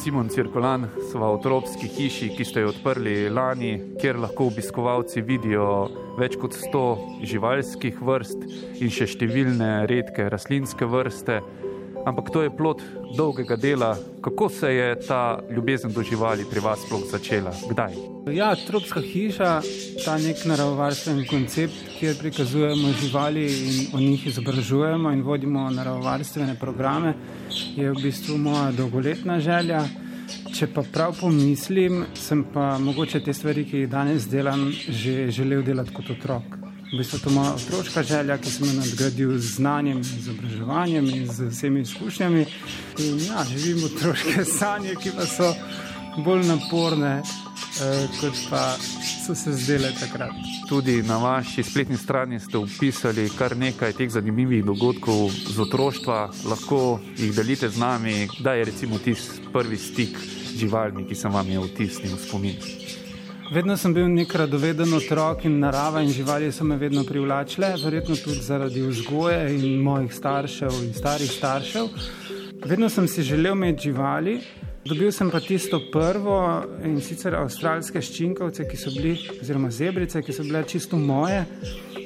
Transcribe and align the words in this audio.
Simon 0.00 0.30
Cirkulan, 0.32 0.86
sva 1.10 1.28
v 1.34 1.42
tropski 1.44 1.84
hiši, 1.84 2.30
ki 2.32 2.44
ste 2.48 2.62
jo 2.62 2.70
odprli 2.72 3.28
lani, 3.28 3.74
kjer 4.00 4.16
lahko 4.16 4.46
obiskovalci 4.48 5.20
vidijo 5.20 5.66
več 6.16 6.38
kot 6.40 6.56
100 6.56 6.80
živalskih 7.28 7.98
vrst 8.00 8.46
in 8.80 8.88
še 8.88 9.10
številne 9.12 9.68
redke 9.90 10.30
rastlinske 10.32 10.88
vrste. 10.88 11.42
Ampak 12.10 12.30
to 12.30 12.42
je 12.42 12.50
plot 12.50 12.82
dolgega 13.16 13.56
dela. 13.56 13.96
Kako 14.20 14.48
se 14.48 14.74
je 14.74 15.00
ta 15.06 15.38
ljubezen 15.54 15.92
do 15.92 16.02
živali 16.02 16.44
pri 16.50 16.60
vas 16.60 16.82
sploh 16.82 17.04
začela? 17.10 17.52
Kdaj? 17.70 17.94
Ja, 18.34 18.50
tropska 18.66 19.00
hiša, 19.00 19.50
ta 20.04 20.16
nek 20.18 20.42
naravovarstveni 20.44 21.26
koncept, 21.30 21.74
kjer 21.98 22.18
prikazujemo 22.18 22.92
živali 23.00 23.46
in 23.46 23.94
o 23.94 24.00
njih 24.00 24.26
izobražujemo 24.26 25.12
in 25.12 25.22
vodimo 25.22 25.70
naravovarstvene 25.70 26.58
programe, 26.60 27.14
je 27.76 27.90
v 27.90 28.02
bistvu 28.02 28.38
moja 28.38 28.72
dolgoletna 28.72 29.40
želja. 29.40 29.84
Če 30.54 30.66
pa 30.74 30.82
prav 30.92 31.14
pomislim, 31.20 32.04
sem 32.14 32.42
pa 32.54 32.74
mogoče 32.78 33.22
te 33.22 33.34
stvari, 33.34 33.64
ki 33.64 33.84
jih 33.84 33.90
danes 33.90 34.26
delam, 34.30 34.66
že 34.72 35.30
želel 35.30 35.62
delati 35.62 35.94
kot 35.94 36.10
otrok. 36.10 36.59
V 36.92 36.98
bistvu 36.98 37.18
to 37.18 37.30
moja 37.30 37.54
otroška 37.54 38.02
želja, 38.02 38.38
ki 38.38 38.50
sem 38.50 38.66
jo 38.66 38.72
nadgradil 38.74 39.38
z 39.38 39.54
znanjem, 39.54 40.00
izobraževanjem 40.00 41.06
in 41.14 41.26
z 41.26 41.46
vsemi 41.50 41.80
izkušnjami. 41.80 42.46
In 42.98 43.20
ja, 43.26 43.44
živim 43.44 43.84
otroške 43.84 44.44
sanje, 44.58 44.96
ki 44.98 45.12
pa 45.14 45.26
so 45.26 45.54
bolj 46.24 46.42
naporne, 46.48 47.22
eh, 47.22 48.08
kot 48.20 48.34
pa 48.50 48.74
so 49.26 49.34
se 49.34 49.52
zdele 49.52 49.92
takrat. 50.00 50.34
Tudi 50.68 51.02
na 51.02 51.18
vaši 51.18 51.62
spletni 51.62 51.96
strani 51.96 52.40
ste 52.40 52.58
upisali 52.58 53.30
kar 53.38 53.56
nekaj 53.56 53.92
teh 53.92 54.10
zanimivih 54.10 54.64
dogodkov 54.64 55.30
z 55.30 55.60
otroštva, 55.60 56.30
lahko 56.44 57.00
jih 57.16 57.34
delite 57.36 57.70
z 57.70 57.78
nami, 57.78 58.28
da 58.40 58.52
je 58.58 58.64
recimo 58.64 58.98
tisti 58.98 59.46
prvi 59.52 59.78
stik 59.78 60.18
z 60.18 60.58
živalmi, 60.58 61.06
ki 61.06 61.14
sem 61.14 61.32
vam 61.32 61.50
je 61.50 61.62
vtisnil 61.68 62.16
v 62.16 62.24
spomin. 62.26 62.58
Vedno 63.50 63.74
sem 63.76 63.90
bil 63.90 64.06
nek 64.06 64.30
radoveden 64.38 64.92
otrok 64.94 65.40
in 65.44 65.56
narava 65.58 66.04
in 66.04 66.12
živali 66.14 66.52
so 66.52 66.62
me 66.64 66.76
vedno 66.78 67.02
privlačile, 67.02 67.72
verjetno 67.82 68.14
tudi 68.16 68.44
zaradi 68.46 68.82
vzgoje 68.86 69.56
in 69.56 69.80
mojih 69.82 70.12
staršev 70.14 70.76
in 70.84 70.92
starih 70.94 71.32
staršev. 71.32 71.88
Vedno 72.64 72.88
sem 72.88 73.08
si 73.08 73.22
želel 73.26 73.56
imeti 73.56 73.88
živali, 73.88 74.38
dobil 74.84 75.10
sem 75.12 75.30
pa 75.30 75.40
tisto 75.40 75.80
prvo 75.92 76.62
in 76.84 77.00
sicer 77.02 77.34
avstralske 77.34 77.98
ščinkovce, 77.98 78.68
ki 78.70 78.78
so 78.78 78.94
bili, 78.94 79.18
oziroma 79.40 79.70
zebrice, 79.74 80.22
ki 80.22 80.32
so 80.32 80.46
bile 80.46 80.62
čisto 80.62 80.96
moje, 80.96 81.42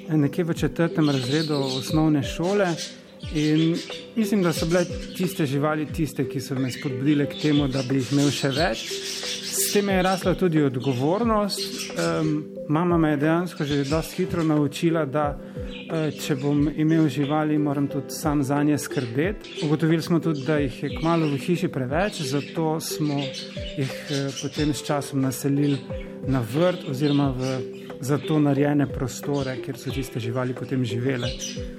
nekje 0.08 0.45
v 0.45 0.61
četrtem 0.64 1.11
razredu 1.11 1.61
osnovne 1.77 2.23
šole. 2.25 2.73
In 3.33 3.77
mislim, 4.17 4.42
da 4.42 4.53
so 4.53 4.67
bile 4.67 4.84
tiste 5.17 5.47
živali 5.47 5.86
tiste, 5.86 6.28
ki 6.28 6.41
so 6.41 6.55
me 6.55 6.70
spodbudile 6.70 7.27
k 7.27 7.41
temu, 7.42 7.69
da 7.69 7.83
bi 7.89 8.03
jih 8.03 8.12
imel 8.12 8.30
še 8.30 8.53
več 8.55 8.89
tem 9.75 9.89
je 9.89 10.03
rasla 10.03 10.34
tudi 10.34 10.62
odgovornost. 10.62 11.91
Um, 12.20 12.45
mama 12.69 12.98
me 12.98 13.11
je 13.11 13.17
dejansko 13.17 13.64
že 13.64 13.84
dosti 13.84 14.17
hitro 14.17 14.45
naučila, 14.45 15.05
da 15.05 15.34
uh, 15.34 16.14
če 16.20 16.36
bom 16.36 16.69
imel 16.77 17.08
živali, 17.08 17.58
moram 17.58 17.89
tudi 17.91 18.14
sam 18.14 18.42
za 18.42 18.62
nje 18.62 18.78
skrbeti. 18.78 19.64
Ugotovili 19.67 20.02
smo 20.02 20.20
tudi, 20.20 20.45
da 20.47 20.58
jih 20.58 20.83
je 20.83 20.91
kmalo 21.00 21.27
v 21.27 21.39
hiši 21.42 21.69
preveč, 21.69 22.22
zato 22.22 22.80
smo 22.80 23.19
jih 23.77 23.91
uh, 23.91 24.30
potem 24.42 24.75
s 24.75 24.86
časom 24.86 25.20
naselili 25.20 25.78
na 26.27 26.45
vrt 26.55 26.86
oziroma 26.91 27.33
v 27.34 27.84
za 28.00 28.19
to 28.19 28.39
narejene 28.39 28.87
prostore, 28.87 29.56
kjer 29.62 29.78
so 29.78 29.91
tiste 29.91 30.20
živali 30.20 30.55
potem 30.55 30.84
živele. 30.84 31.28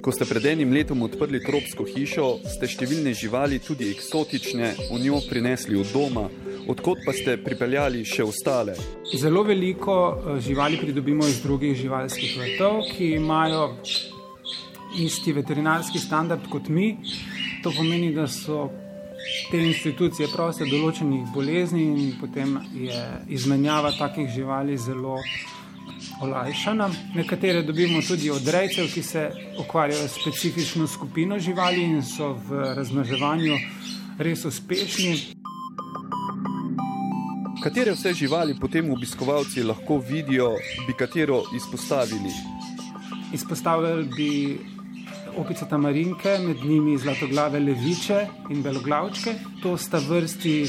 Ko 0.00 0.12
ste 0.12 0.24
pred 0.28 0.46
enim 0.52 0.72
letom 0.72 1.02
odprli 1.02 1.42
tropsko 1.44 1.86
hišo, 1.88 2.28
ste 2.56 2.68
številne 2.70 3.14
živali, 3.14 3.60
tudi 3.62 3.90
eksotične, 3.92 4.72
v 4.90 5.00
njo 5.04 5.20
prinesli 5.28 5.78
od 5.80 5.92
doma. 5.92 6.28
Odkot 6.66 7.04
pa 7.06 7.14
ste 7.14 7.36
pripeljali 7.38 8.02
še 8.04 8.24
ostale? 8.26 8.74
Zelo 9.14 9.44
veliko 9.46 9.96
eh, 10.14 10.40
živali 10.42 10.80
pridobimo 10.80 11.26
iz 11.26 11.42
drugih 11.44 11.76
živalskih 11.78 12.38
vrtov, 12.40 12.82
ki 12.90 13.12
imajo 13.20 13.76
isti 14.98 15.32
veterinarski 15.32 15.98
standard 15.98 16.48
kot 16.50 16.68
mi. 16.68 16.96
To 17.62 17.70
pomeni, 17.74 18.12
da 18.14 18.26
so 18.30 18.68
te 19.50 19.58
institucije 19.58 20.28
proste 20.32 20.66
določenih 20.70 21.30
bolezni 21.34 21.84
in 21.86 22.14
potem 22.20 22.56
je 22.74 23.02
izmenjava 23.34 23.92
takih 23.98 24.28
živali 24.30 24.78
zelo 24.78 25.18
olajšana. 26.20 26.90
Nekatere 27.14 27.62
dobimo 27.62 28.02
tudi 28.02 28.30
od 28.30 28.48
rejcev, 28.48 28.88
ki 28.94 29.02
se 29.02 29.30
ukvarjajo 29.58 30.08
s 30.08 30.20
specifično 30.20 30.86
skupino 30.86 31.38
živali 31.38 31.82
in 31.82 32.02
so 32.02 32.32
v 32.32 32.74
razmnoževanju 32.76 33.56
res 34.18 34.44
uspešni. 34.44 35.16
Katere 37.62 37.92
vse 37.92 38.12
živali 38.14 38.54
potem 38.60 38.90
obiskovalci 38.90 39.62
lahko 39.62 39.98
vidijo, 39.98 40.52
bi 40.86 40.94
katero 40.98 41.42
izpostavili? 41.56 42.30
Izpostavili 43.32 44.08
bi 44.16 44.58
opice 45.36 45.68
tamarinke, 45.68 46.38
med 46.38 46.64
njimi 46.64 46.98
zlatoglave 46.98 47.60
leviče 47.60 48.26
in 48.50 48.62
beloglavčke. 48.62 49.34
To 49.62 49.76
sta 49.76 49.98
vrsti 49.98 50.64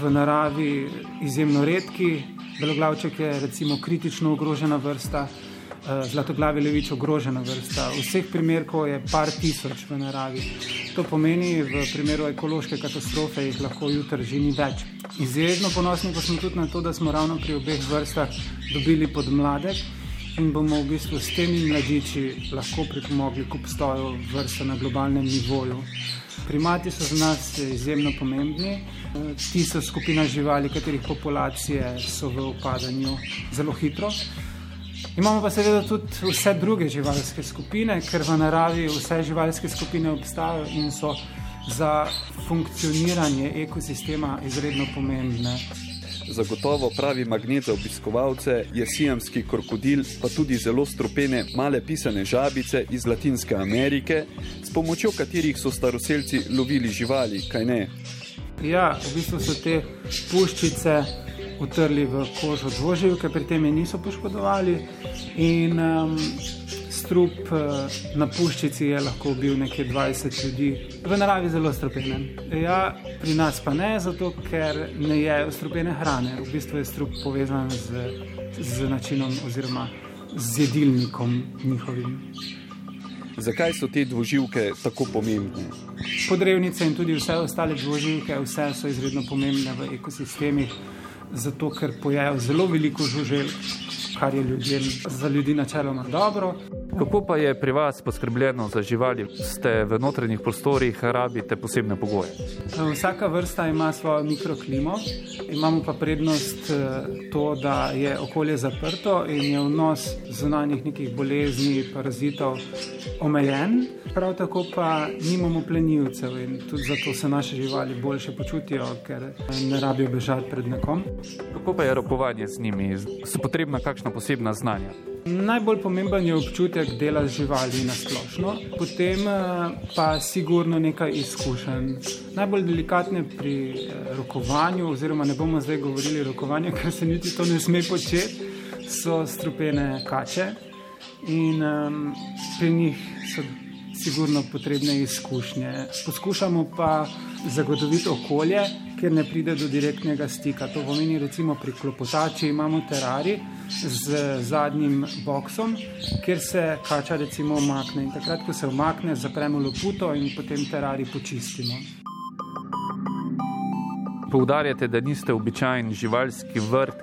v 0.00 0.10
naravi 0.10 0.88
izjemno 1.22 1.64
redki. 1.64 2.22
Beloglavček 2.60 3.20
je 3.20 3.40
recimo 3.40 3.78
kritično 3.80 4.32
ogrožena 4.32 4.76
vrsta, 4.76 5.28
Eh, 5.82 6.04
zlatoglavi 6.06 6.60
levič 6.62 6.92
ogrožena 6.94 7.40
vrsta. 7.42 7.88
Vseh 7.90 8.26
primerkov 8.30 8.86
je 8.86 9.00
par 9.10 9.26
tisoč 9.26 9.82
v 9.90 9.98
naravi. 9.98 10.38
To 10.94 11.02
pomeni, 11.02 11.58
v 11.58 11.82
primeru 11.90 12.28
ekološke 12.30 12.78
katastrofe 12.78 13.42
jih 13.42 13.58
lahko 13.58 13.90
jutri 13.90 14.22
že 14.22 14.38
ni 14.38 14.54
več. 14.54 14.86
Izjemno 15.18 15.74
ponosni 15.74 16.14
pa 16.14 16.22
smo 16.22 16.38
tudi 16.38 16.54
na 16.54 16.70
to, 16.70 16.80
da 16.80 16.92
smo 16.94 17.10
ravno 17.10 17.34
pri 17.42 17.58
obeh 17.58 17.82
vrstah 17.90 18.30
dobili 18.70 19.10
podmladek 19.10 20.01
in 20.38 20.52
bomo 20.52 20.80
v 20.82 20.88
bistvu 20.94 21.20
s 21.20 21.34
temi 21.36 21.66
mladiči 21.68 22.52
lahko 22.52 22.84
pripomogli 22.88 23.44
k 23.44 23.54
obstoju 23.54 24.16
vrste 24.32 24.64
na 24.64 24.76
globalnem 24.76 25.24
nivoju. 25.24 25.82
Primati 26.48 26.90
so 26.90 27.04
za 27.04 27.26
nas 27.26 27.58
izjemno 27.58 28.12
pomembni. 28.18 28.78
Ti 29.52 29.64
so 29.64 29.82
skupina 29.82 30.24
živali, 30.24 30.68
katerih 30.68 31.00
populacije 31.08 31.98
so 32.00 32.28
v 32.28 32.48
upadanju 32.48 33.16
zelo 33.52 33.72
hitro. 33.72 34.10
Imamo 35.16 35.42
pa 35.42 35.50
seveda 35.50 35.82
tudi 35.88 36.08
vse 36.22 36.54
druge 36.54 36.88
živalske 36.88 37.42
skupine, 37.42 38.00
ker 38.00 38.24
v 38.24 38.36
naravi 38.40 38.88
vse 38.88 39.22
živalske 39.22 39.68
skupine 39.68 40.10
obstajajo 40.10 40.66
in 40.72 40.90
so 40.90 41.14
za 41.68 42.06
funkcioniranje 42.48 43.52
ekosistema 43.66 44.38
izredno 44.46 44.86
pomembne. 44.94 45.58
Zagotovo 46.32 46.90
pravi 46.96 47.24
magnet 47.24 47.64
za 47.64 47.72
obiskovalce 47.72 48.64
je 48.74 48.86
sijamski 48.86 49.42
krokodil, 49.50 50.04
pa 50.20 50.28
tudi 50.28 50.56
zelo 50.56 50.86
stropene 50.86 51.44
male 51.56 51.80
pisane 51.86 52.24
žabice 52.24 52.84
iz 52.90 53.06
Latinske 53.06 53.54
Amerike, 53.54 54.24
s 54.62 54.72
pomočjo 54.72 55.10
katerih 55.16 55.58
so 55.58 55.70
staroseljci 55.70 56.40
lovili 56.56 56.88
živali, 56.88 57.42
kaj 57.48 57.64
ne? 57.64 57.88
Ja, 58.64 58.98
v 59.04 59.14
bistvu 59.14 59.40
so 59.40 59.54
te 59.58 59.82
puščice 60.30 61.02
utrli 61.60 62.06
v 62.06 62.24
kožo 62.40 62.70
dvoživke, 62.78 63.28
pri 63.28 63.44
tem 63.44 63.64
je 63.64 63.72
niso 63.72 63.98
poškodovali. 63.98 64.78
In 65.36 65.80
um, 65.80 66.16
strup 67.12 67.52
uh, 67.52 67.92
na 68.16 68.26
puščici 68.26 68.86
je 68.88 69.00
lahko 69.04 69.34
bil 69.36 69.58
nekaj 69.60 69.84
20 69.84 70.38
ljudi, 70.44 70.68
v 71.04 71.16
naravi 71.20 71.50
zelo 71.52 71.72
strupenen. 71.72 72.22
Ja, 72.56 72.94
pri 73.20 73.34
nas 73.36 73.58
pa 73.60 73.74
ne, 73.76 73.98
zato 74.00 74.30
ker 74.46 74.78
ne 74.96 75.18
je 75.20 75.36
strupene 75.52 75.92
hrane. 76.00 76.38
V 76.40 76.48
bistvu 76.54 76.80
je 76.80 76.86
strup 76.88 77.12
povezan 77.20 77.68
z, 77.68 78.06
z 78.56 78.88
načinom 78.88 79.34
oziroma 79.46 79.90
z 80.36 80.64
jedilnikom 80.64 81.36
njihovim. 81.64 82.16
Zakaj 83.36 83.76
so 83.76 83.90
te 83.92 84.06
dvoživke 84.08 84.70
tako 84.82 85.04
pomembne? 85.12 85.68
Podrevnice 86.30 86.88
in 86.88 86.96
tudi 86.96 87.18
vse 87.20 87.36
ostale 87.44 87.76
dvoživke, 87.76 88.40
vse 88.40 88.72
so 88.72 88.88
izredno 88.88 89.26
pomembne 89.28 89.76
v 89.80 89.92
ekosistemih 89.98 90.72
zato 91.32 91.70
ker 91.70 91.92
pojejo 92.02 92.38
zelo 92.38 92.66
veliko 92.66 93.02
žužel, 93.02 93.48
kar 94.18 94.34
je 94.34 94.42
ljudem, 94.42 94.82
za 95.08 95.28
ljudi 95.28 95.54
načeloma 95.54 96.04
dobro. 96.08 96.54
Kako 96.98 97.24
pa 97.26 97.36
je 97.36 97.60
pri 97.60 97.72
vas 97.72 98.02
poskrbljeno 98.02 98.68
za 98.68 98.82
živali? 98.82 99.26
Ste 99.36 99.84
v 99.84 99.98
notranjih 99.98 100.40
prostorih, 100.40 101.04
rabite 101.04 101.56
posebne 101.56 101.96
pogoje? 101.96 102.30
Vsaka 102.92 103.26
vrsta 103.26 103.68
ima 103.68 103.92
svojo 103.92 104.24
mikroklimo, 104.24 104.94
imamo 105.50 105.82
pa 105.86 105.92
prednost 105.92 106.70
eh, 106.70 106.76
to, 107.32 107.54
da 107.54 107.90
je 107.94 108.18
okolje 108.18 108.56
zaprto 108.56 109.26
in 109.28 109.42
je 109.42 109.60
vnos 109.60 110.08
zunanjih 110.30 110.84
nekih 110.84 111.16
bolezni, 111.16 111.84
parazitov 111.94 112.58
omejen. 113.20 113.86
Prav 114.14 114.34
tako 114.34 114.64
pa 114.74 115.06
nimamo 115.30 115.62
plenilcev 115.68 116.38
in 116.38 116.60
tudi 116.70 116.82
zato 116.82 117.14
se 117.14 117.28
naše 117.28 117.56
živali 117.56 118.00
boljše 118.02 118.36
počutijo, 118.36 118.86
ker 119.06 119.22
ne 119.70 119.80
rabijo 119.80 120.10
bežati 120.10 120.50
pred 120.50 120.68
nekom. 120.68 121.02
Kako 121.52 121.74
pa 121.74 121.84
je 121.84 121.94
rokovanje 121.94 122.46
z 122.46 122.60
njimi? 122.60 122.98
So 122.98 123.38
potrebna 123.42 123.78
kakšna 123.78 124.10
posebna 124.10 124.52
znanja? 124.52 125.11
Najbolj 125.24 125.82
pomemben 125.82 126.26
je 126.26 126.34
občutek 126.34 126.88
dela 126.98 127.26
z 127.26 127.30
živali 127.30 127.84
na 127.86 127.94
splošno, 127.94 128.56
potem 128.78 129.28
eh, 129.28 129.70
pa 129.96 130.20
sigurno 130.20 130.78
nekaj 130.78 131.10
izkušenj. 131.14 131.94
Najbolj 132.34 132.62
delikatne 132.62 133.24
pri 133.38 133.54
eh, 133.70 133.92
rokovanju, 134.16 134.90
oziroma 134.90 135.24
ne 135.24 135.34
bomo 135.34 135.60
zdaj 135.60 135.76
govorili 135.76 136.20
o 136.20 136.24
rokovanju, 136.24 136.72
ker 136.82 136.92
se 136.92 137.06
niti 137.06 137.36
to 137.36 137.44
ne 137.44 137.60
sme 137.60 137.82
početi, 137.88 138.50
so 138.88 139.26
strupene 139.26 140.04
kače 140.08 140.46
in 141.28 141.62
um, 141.62 142.14
pri 142.58 142.70
njih 142.70 142.96
so 143.34 143.42
sigurno 144.04 144.42
potrebne 144.52 144.98
izkušnje. 145.02 145.72
Poskušamo 146.06 146.70
pa 146.76 147.06
zagotoviti 147.48 148.08
okolje, 148.08 148.60
kjer 149.00 149.12
ne 149.12 149.24
pride 149.24 149.54
do 149.54 149.68
direktnega 149.68 150.28
stika. 150.28 150.68
To 150.68 150.82
pomeni, 150.86 151.18
recimo 151.18 151.54
pri 151.54 151.72
klopotači 151.72 152.48
imamo 152.48 152.82
terari 152.88 153.38
z 153.70 154.42
zadnjim 154.42 155.06
boksom, 155.24 155.76
kjer 156.24 156.40
se 156.40 156.76
kača 156.88 157.16
recimo 157.16 157.56
omakne. 157.56 158.04
In 158.04 158.12
takrat, 158.12 158.46
ko 158.46 158.52
se 158.52 158.66
omakne, 158.66 159.16
zapremo 159.16 159.58
loputo 159.58 160.14
in 160.14 160.30
potem 160.36 160.66
terari 160.70 161.06
počistimo. 161.12 162.01
Poudarjate, 164.32 164.88
da 164.88 165.00
niste 165.00 165.32
običajen 165.32 165.92
živalski 165.92 166.60
vrt. 166.70 167.02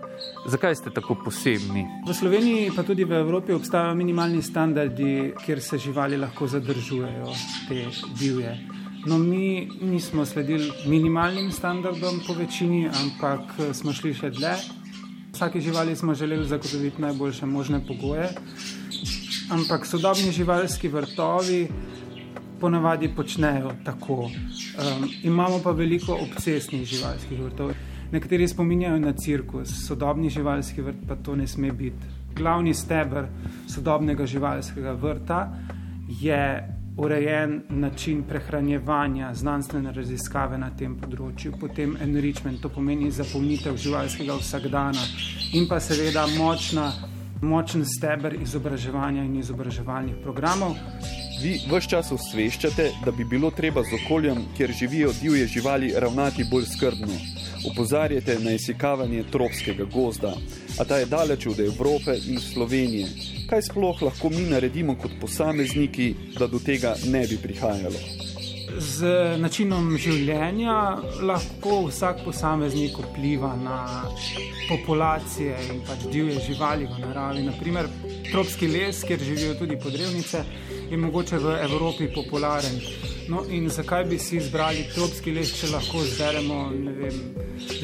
Zakaj 0.49 0.75
ste 0.75 0.89
tako 0.89 1.15
posebni? 1.25 1.83
V 2.07 2.13
Sloveniji, 2.13 2.71
pa 2.75 2.81
tudi 2.83 3.05
v 3.05 3.19
Evropi, 3.19 3.53
obstajajo 3.53 3.93
minimalni 3.95 4.41
standardi, 4.41 5.35
kjer 5.45 5.61
se 5.61 5.77
živali 5.77 6.17
lahko 6.17 6.47
zadržujejo, 6.47 7.35
te 7.67 7.85
divje. 8.19 8.55
No, 9.05 9.17
mi 9.17 9.69
nismo 9.81 10.25
sledili 10.25 10.71
minimalnim 10.87 11.51
standardom 11.51 12.19
po 12.27 12.33
večini, 12.33 12.87
ampak 12.89 13.53
smo 13.77 13.93
šli 13.93 14.13
še 14.13 14.33
dlje. 14.33 14.55
Vsake 15.33 15.61
živali 15.61 15.95
smo 15.95 16.17
želeli 16.17 16.49
zagotoviti 16.49 17.01
najboljše 17.01 17.45
možne 17.45 17.79
pogoje, 17.87 18.31
ampak 19.53 19.85
sodobni 19.85 20.31
živalski 20.31 20.87
vrtovi 20.87 21.67
ponavadi 22.59 23.09
počnejo 23.15 23.71
tako. 23.83 24.13
Um, 24.25 25.09
imamo 25.23 25.59
pa 25.63 25.71
veliko 25.71 26.17
obcestnih 26.21 26.85
živalskih 26.85 27.39
vrtov. 27.39 27.71
Nekateri 28.11 28.47
spominjajo 28.47 28.99
na 28.99 29.13
cirkus, 29.13 29.73
sodobni 29.87 30.29
živalski 30.29 30.81
vrt 30.81 31.05
pa 31.07 31.15
to 31.15 31.35
ne 31.35 31.47
sme 31.47 31.71
biti. 31.71 32.09
Glavni 32.35 32.73
stebr 32.73 33.27
sodobnega 33.67 34.25
živalskega 34.25 34.91
vrta 34.91 35.39
je 36.21 36.41
urejen 36.97 37.61
način 37.69 38.23
prehranjevanja, 38.23 39.33
znanstvene 39.33 39.91
raziskave 39.91 40.57
na 40.57 40.69
tem 40.75 40.97
področju, 40.99 41.53
potem 41.59 41.95
enrichment, 42.03 42.59
to 42.61 42.69
pomeni 42.69 43.11
zapolnitev 43.11 43.77
živalskega 43.77 44.35
vsakdana 44.41 45.05
in 45.55 45.67
pa 45.69 45.79
seveda 45.79 46.25
močna, 46.35 46.89
močen 47.41 47.85
steber 47.85 48.35
izobraževanja 48.41 49.23
in 49.23 49.37
izobraževalnih 49.39 50.19
programov. 50.23 50.75
Vi 51.41 51.53
vse 51.71 51.87
čas 51.87 52.09
osveščate, 52.11 52.85
da 53.05 53.11
bi 53.15 53.23
bilo 53.23 53.51
treba 53.55 53.83
z 53.83 53.95
okoljem, 53.95 54.41
kjer 54.57 54.71
živijo 54.75 55.11
divje 55.21 55.45
živali, 55.47 55.93
ravnati 55.95 56.43
bolj 56.51 56.65
skrbno. 56.65 57.15
Opozarjate 57.71 58.35
na 58.43 58.51
izsikavanje 58.51 59.23
tropskega 59.31 59.85
gozda, 59.93 60.33
a 60.79 60.85
ta 60.85 60.97
je 60.97 61.05
daleč 61.05 61.45
od 61.47 61.59
Evrope 61.59 62.17
in 62.27 62.39
Slovenije. 62.39 63.07
Kaj 63.49 63.61
sploh 63.69 64.01
lahko 64.01 64.29
mi 64.29 64.49
naredimo 64.49 64.95
kot 64.99 65.11
posamezniki, 65.21 66.13
da 66.39 66.47
do 66.47 66.59
tega 66.59 66.95
ne 67.07 67.23
bi 67.27 67.37
prihajalo? 67.37 68.01
Z 68.79 69.07
načinom 69.39 69.95
življenja 69.97 70.75
lahko 71.23 71.85
vsak 71.87 72.23
posameznik 72.25 72.99
vpliva 72.99 73.55
na 73.63 73.79
populacije 74.69 75.55
in 75.71 75.79
pač 75.87 76.03
divje 76.11 76.39
živali 76.49 76.85
v 76.87 76.99
naravi. 77.01 77.47
Naprimer, 77.47 77.87
tropski 78.31 78.67
les, 78.67 79.01
kjer 79.07 79.23
živijo 79.23 79.55
tudi 79.63 79.79
podrevnice, 79.81 80.43
je 80.91 80.97
mogoče 80.97 81.37
v 81.37 81.55
Evropi 81.63 82.07
popularen. 82.13 82.81
No, 83.27 83.43
in 83.49 83.69
zakaj 83.69 84.03
bi 84.09 84.17
si 84.17 84.37
izbrali 84.37 84.87
tropski 84.93 85.31
les, 85.31 85.51
če 85.53 85.69
lahko 85.69 86.01
zberemo 86.01 86.57
vem, 86.73 87.19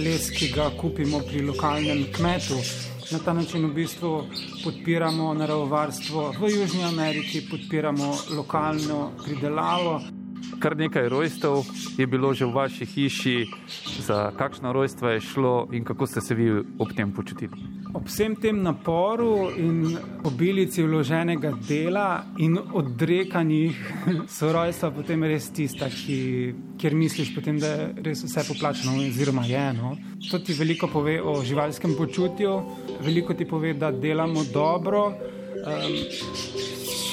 les, 0.02 0.30
ki 0.34 0.50
ga 0.56 0.72
kupimo 0.80 1.22
pri 1.28 1.46
lokalnem 1.46 2.06
kmetu? 2.16 2.58
Na 3.12 3.20
ta 3.22 3.34
način 3.34 3.68
v 3.70 3.74
bistvu 3.74 4.12
podpiramo 4.64 5.34
naravovarstvo 5.34 6.32
v 6.40 6.50
Južni 6.50 6.84
Ameriki, 6.84 7.44
podpiramo 7.50 8.16
lokalno 8.34 9.12
pridelavo. 9.24 10.02
Kar 10.66 10.74
nekaj 10.78 11.10
rojstev 11.10 11.62
je 11.98 12.08
bilo 12.08 12.34
že 12.34 12.46
v 12.46 12.54
vaši 12.54 12.86
hiši, 12.90 13.46
za 14.02 14.32
kakšno 14.34 14.74
rojstvo 14.74 15.10
je 15.14 15.22
šlo 15.22 15.68
in 15.72 15.84
kako 15.86 16.08
ste 16.08 16.22
se 16.22 16.34
vi 16.34 16.50
ob 16.80 16.90
tem 16.98 17.12
počutili? 17.14 17.54
Ob 17.94 18.08
vsem 18.10 18.34
tem 18.36 18.64
naporu 18.64 19.52
in 19.58 19.98
obilici 20.26 20.82
vloženega 20.82 21.52
dela 21.70 22.26
in 22.42 22.58
odrekanjih 22.58 23.78
so 24.28 24.50
rojstva 24.50 24.90
potem 24.90 25.24
res 25.24 25.52
tista, 25.54 25.86
ki, 25.86 26.18
kjer 26.82 26.98
misliš, 26.98 27.36
potem, 27.36 27.62
da 27.62 27.68
je 27.68 27.88
res 28.10 28.26
vse 28.26 28.48
poplačeno, 28.50 28.98
oziroma 29.06 29.46
je 29.46 29.62
eno. 29.70 29.94
To 30.32 30.42
ti 30.42 30.58
veliko 30.58 30.90
pove 30.90 31.22
o 31.22 31.44
živalskem 31.46 31.94
počutju, 31.94 32.58
veliko 33.06 33.38
ti 33.38 33.46
pove, 33.46 33.78
da 33.78 33.94
delamo 33.94 34.50
dobro. 34.50 35.12
Um, 35.66 35.96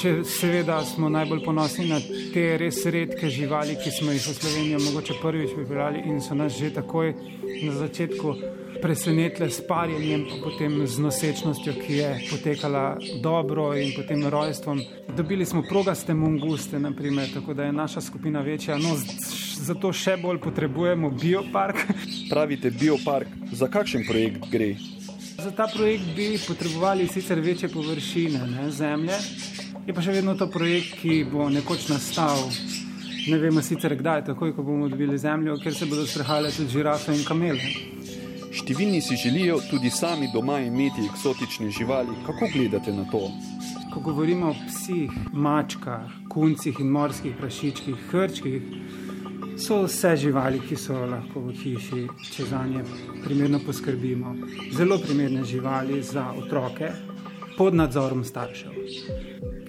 še, 0.03 0.11
seveda 0.29 0.77
smo 0.85 1.09
najbolj 1.09 1.43
ponosni 1.45 1.87
na 1.89 1.97
te 2.33 2.43
res 2.61 2.83
redke 2.85 3.29
živali, 3.33 3.77
ki 3.81 3.93
smo 3.93 4.13
jih 4.13 4.25
v 4.27 4.35
Sloveniji 4.37 4.81
mogoče 4.83 5.15
prvič 5.21 5.55
pripeljali 5.57 6.03
in 6.11 6.21
so 6.21 6.37
nas 6.37 6.53
že 6.57 6.73
takoj 6.75 7.15
na 7.63 7.73
začetku 7.79 8.35
presenetile 8.83 9.49
s 9.49 9.63
parjenjem, 9.63 10.25
pa 10.27 10.37
potem 10.43 10.75
z 10.87 10.99
nosečnostjo, 10.99 11.73
ki 11.79 11.93
je 11.97 12.09
potekala 12.29 12.97
dobro 13.23 13.71
in 13.79 13.93
potem 13.95 14.25
rojstvom. 14.27 14.81
Dobili 15.15 15.45
smo 15.45 15.63
progaste 15.69 16.13
monguste, 16.13 16.79
naprimer, 16.79 17.31
tako 17.33 17.53
da 17.53 17.63
je 17.63 17.73
naša 17.73 18.01
skupina 18.01 18.41
večja. 18.41 18.77
No, 18.77 18.97
zato 19.63 19.93
še 19.93 20.17
bolj 20.19 20.41
potrebujemo 20.43 21.13
biopark. 21.15 21.85
Pravite 22.29 22.71
biopark, 22.75 23.31
za 23.51 23.71
kakšen 23.71 24.03
projekt 24.09 24.51
gre? 24.51 24.73
Za 25.43 25.51
ta 25.51 25.67
projekt 25.67 26.03
bi 26.15 26.39
potrebovali 26.47 27.07
sicer 27.07 27.39
večje 27.39 27.69
površine 27.69 28.47
ne, 28.47 28.71
zemlje, 28.71 29.17
je 29.87 29.93
pa 29.93 30.01
še 30.01 30.13
vedno 30.15 30.37
to 30.39 30.47
projekt, 30.47 30.93
ki 31.01 31.25
bo 31.27 31.49
nekoč 31.51 31.89
nastal. 31.91 32.45
Ne 33.27 33.39
vemo 33.41 33.59
sicer 33.59 33.97
kdaj, 33.99 34.23
takoj 34.29 34.53
ko 34.55 34.63
bomo 34.63 34.87
dobili 34.87 35.17
zemljo, 35.19 35.57
ker 35.59 35.75
se 35.75 35.89
bodo 35.91 36.05
sprehajale 36.07 36.51
tudi 36.55 36.71
žirafe 36.77 37.11
in 37.11 37.25
kamele. 37.27 37.73
Številni 38.55 39.01
si 39.03 39.19
želijo 39.19 39.59
tudi 39.67 39.91
sami 39.91 40.31
doma 40.31 40.61
imeti 40.63 41.03
eksotične 41.09 41.67
živali. 41.75 42.15
Kako 42.23 42.47
gledate 42.53 42.95
na 42.95 43.03
to? 43.11 43.25
Ko 43.91 43.99
govorimo 43.99 44.53
o 44.53 44.59
psih, 44.69 45.11
mačkah, 45.33 46.07
kuncih 46.31 46.79
in 46.79 46.95
morskih 46.95 47.35
prašičkih, 47.35 48.07
hrčkih, 48.13 48.71
so 49.63 49.83
vse 49.83 50.15
živali, 50.17 50.59
ki 50.59 50.75
so 50.75 50.97
lahko 51.07 51.39
v 51.45 51.53
hiši, 51.55 52.01
če 52.35 52.45
za 52.49 52.63
nje 52.67 52.81
primerno 53.23 53.61
poskrbimo. 53.63 54.35
Zelo 54.75 54.97
primerne 54.99 55.43
živali 55.47 56.01
za 56.03 56.25
otroke 56.37 56.89
pod 57.57 57.75
nadzorom 57.75 58.23
staršev. 58.27 58.71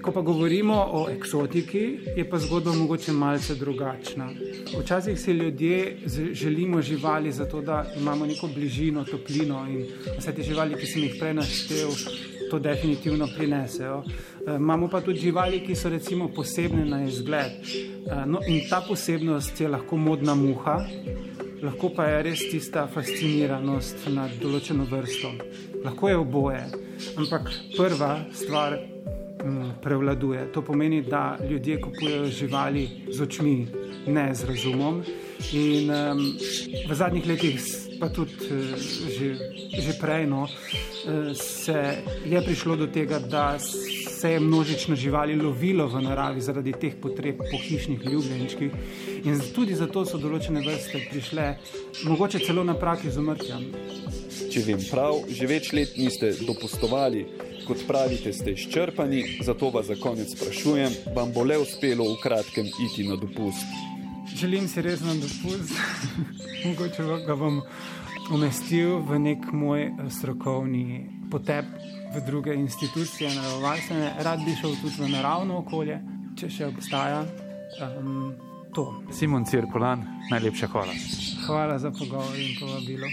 Ko 0.03 0.13
pa 0.13 0.21
govorimo 0.21 0.75
o 0.99 1.05
eksotiki, 1.11 1.85
je 2.17 2.25
pa 2.31 2.39
zgodba 2.39 2.75
mogoče 2.75 3.13
malce 3.13 3.55
drugačna. 3.55 4.29
Včasih 4.81 5.21
si 5.21 5.33
ljudje 5.33 5.97
želimo 6.33 6.83
živali 6.83 7.33
zato, 7.33 7.63
da 7.63 7.85
imamo 7.97 8.27
neko 8.27 8.51
bližino, 8.55 9.05
toplino 9.05 9.63
in 9.71 9.87
vse 10.19 10.35
te 10.35 10.43
živali, 10.43 10.75
ki 10.81 10.87
sem 10.87 11.03
jih 11.07 11.17
prej 11.21 11.35
naštel, 11.35 11.95
to 12.51 12.59
definitivno 12.59 13.29
prinesejo. 13.37 14.03
E, 14.47 14.57
imamo 14.57 14.89
pa 14.89 15.01
tudi 15.01 15.19
živali, 15.19 15.61
ki 15.67 15.75
so 15.75 15.89
recimo 15.89 16.29
posebne 16.29 16.85
na 16.85 17.05
izgled. 17.05 17.53
E, 17.53 18.27
no, 18.27 18.41
in 18.47 18.69
ta 18.71 18.83
posebnost 18.89 19.61
je 19.61 19.69
lahko 19.69 19.97
modna 19.97 20.35
muha, 20.35 20.79
lahko 21.63 21.91
pa 21.97 22.07
je 22.07 22.23
res 22.23 22.47
tista 22.51 22.87
fasciniranost 22.95 24.09
nad 24.13 24.33
določeno 24.41 24.87
vrsto. 24.91 25.33
Lahko 25.85 26.09
je 26.09 26.17
oboje. 26.17 26.65
Ampak 27.17 27.51
prva 27.77 28.17
stvar, 28.33 28.79
prevladuje. 29.83 30.53
To 30.53 30.63
pomeni, 30.63 31.03
da 31.03 31.39
ljudje 31.51 31.81
kupujejo 31.81 32.27
živali 32.27 32.89
z 33.13 33.23
očmi, 33.23 33.67
ne 34.07 34.35
z 34.35 34.45
razumom. 34.45 35.03
In 35.53 35.91
um, 35.91 36.21
v 36.89 36.95
zadnjih 36.95 37.27
letih, 37.27 37.61
pa 38.01 38.09
tudi 38.09 38.33
uh, 38.49 38.79
že, 39.19 39.35
že 39.83 39.93
prej, 40.01 40.27
no, 40.27 40.47
uh, 40.47 41.33
se 41.37 41.97
je 42.25 42.43
prišlo 42.45 42.77
do 42.77 42.87
tega, 42.87 43.19
da 43.19 43.59
se 43.59 44.31
je 44.31 44.41
množično 44.41 44.97
živali 44.97 45.37
lovilo 45.37 45.89
v 45.89 46.01
naravi 46.01 46.41
zaradi 46.41 46.73
teh 46.73 46.95
potreb 47.03 47.39
po 47.39 47.59
hišnih 47.59 48.01
ljubljenčkih. 48.05 48.73
In 49.25 49.41
tudi 49.55 49.75
zato 49.75 50.05
so 50.05 50.19
določene 50.19 50.65
vrste 50.65 51.03
prišle, 51.11 51.49
mogoče 52.09 52.41
celo 52.47 52.65
na 52.65 52.79
prak 52.79 53.05
izumrtja. 53.05 53.61
Če 54.53 54.63
vem 54.67 54.81
prav, 54.91 55.25
že 55.31 55.47
več 55.47 55.73
let 55.77 55.97
niste 55.99 56.33
dopustovali 56.47 57.25
kot 57.65 57.87
pravite, 57.89 58.33
ste 58.33 58.53
izčrpani, 58.53 59.39
zato 59.43 59.71
vas 59.71 59.87
za 59.87 59.97
konec 60.01 60.35
sprašujem, 60.37 60.93
vam 61.17 61.33
bo 61.33 61.45
le 61.45 61.59
uspelo 61.59 62.05
v 62.13 62.21
kratkem 62.23 62.69
iti 62.69 63.09
na 63.09 63.17
dopust? 63.17 63.65
Želim 64.35 64.69
si 64.69 64.83
res 64.83 65.01
na 65.01 65.15
dopust, 65.17 65.73
mogoče 66.67 67.07
ga 67.27 67.37
bom 67.39 67.63
umestil 68.35 68.99
v 69.05 69.19
nek 69.21 69.53
moj 69.53 69.87
eh, 69.89 69.93
strokovni 70.11 71.07
potep 71.31 71.65
v 72.15 72.23
druge 72.27 72.55
institucije, 72.55 73.35
naravovarstvene, 73.35 74.15
rad 74.23 74.45
bi 74.45 74.55
šel 74.61 74.77
tudi 74.83 75.03
v 75.03 75.13
naravno 75.17 75.63
okolje, 75.65 75.99
če 76.39 76.51
še 76.51 76.69
obstaja. 76.71 77.25
Um, 77.83 78.35
to. 78.75 78.87
Simon 79.11 79.47
Cirkulan, 79.47 80.05
najlepša 80.31 80.69
hvala. 80.71 80.95
Hvala 81.47 81.79
za 81.79 81.91
pogovor 81.91 82.39
in 82.39 82.55
povabilo. 82.61 83.11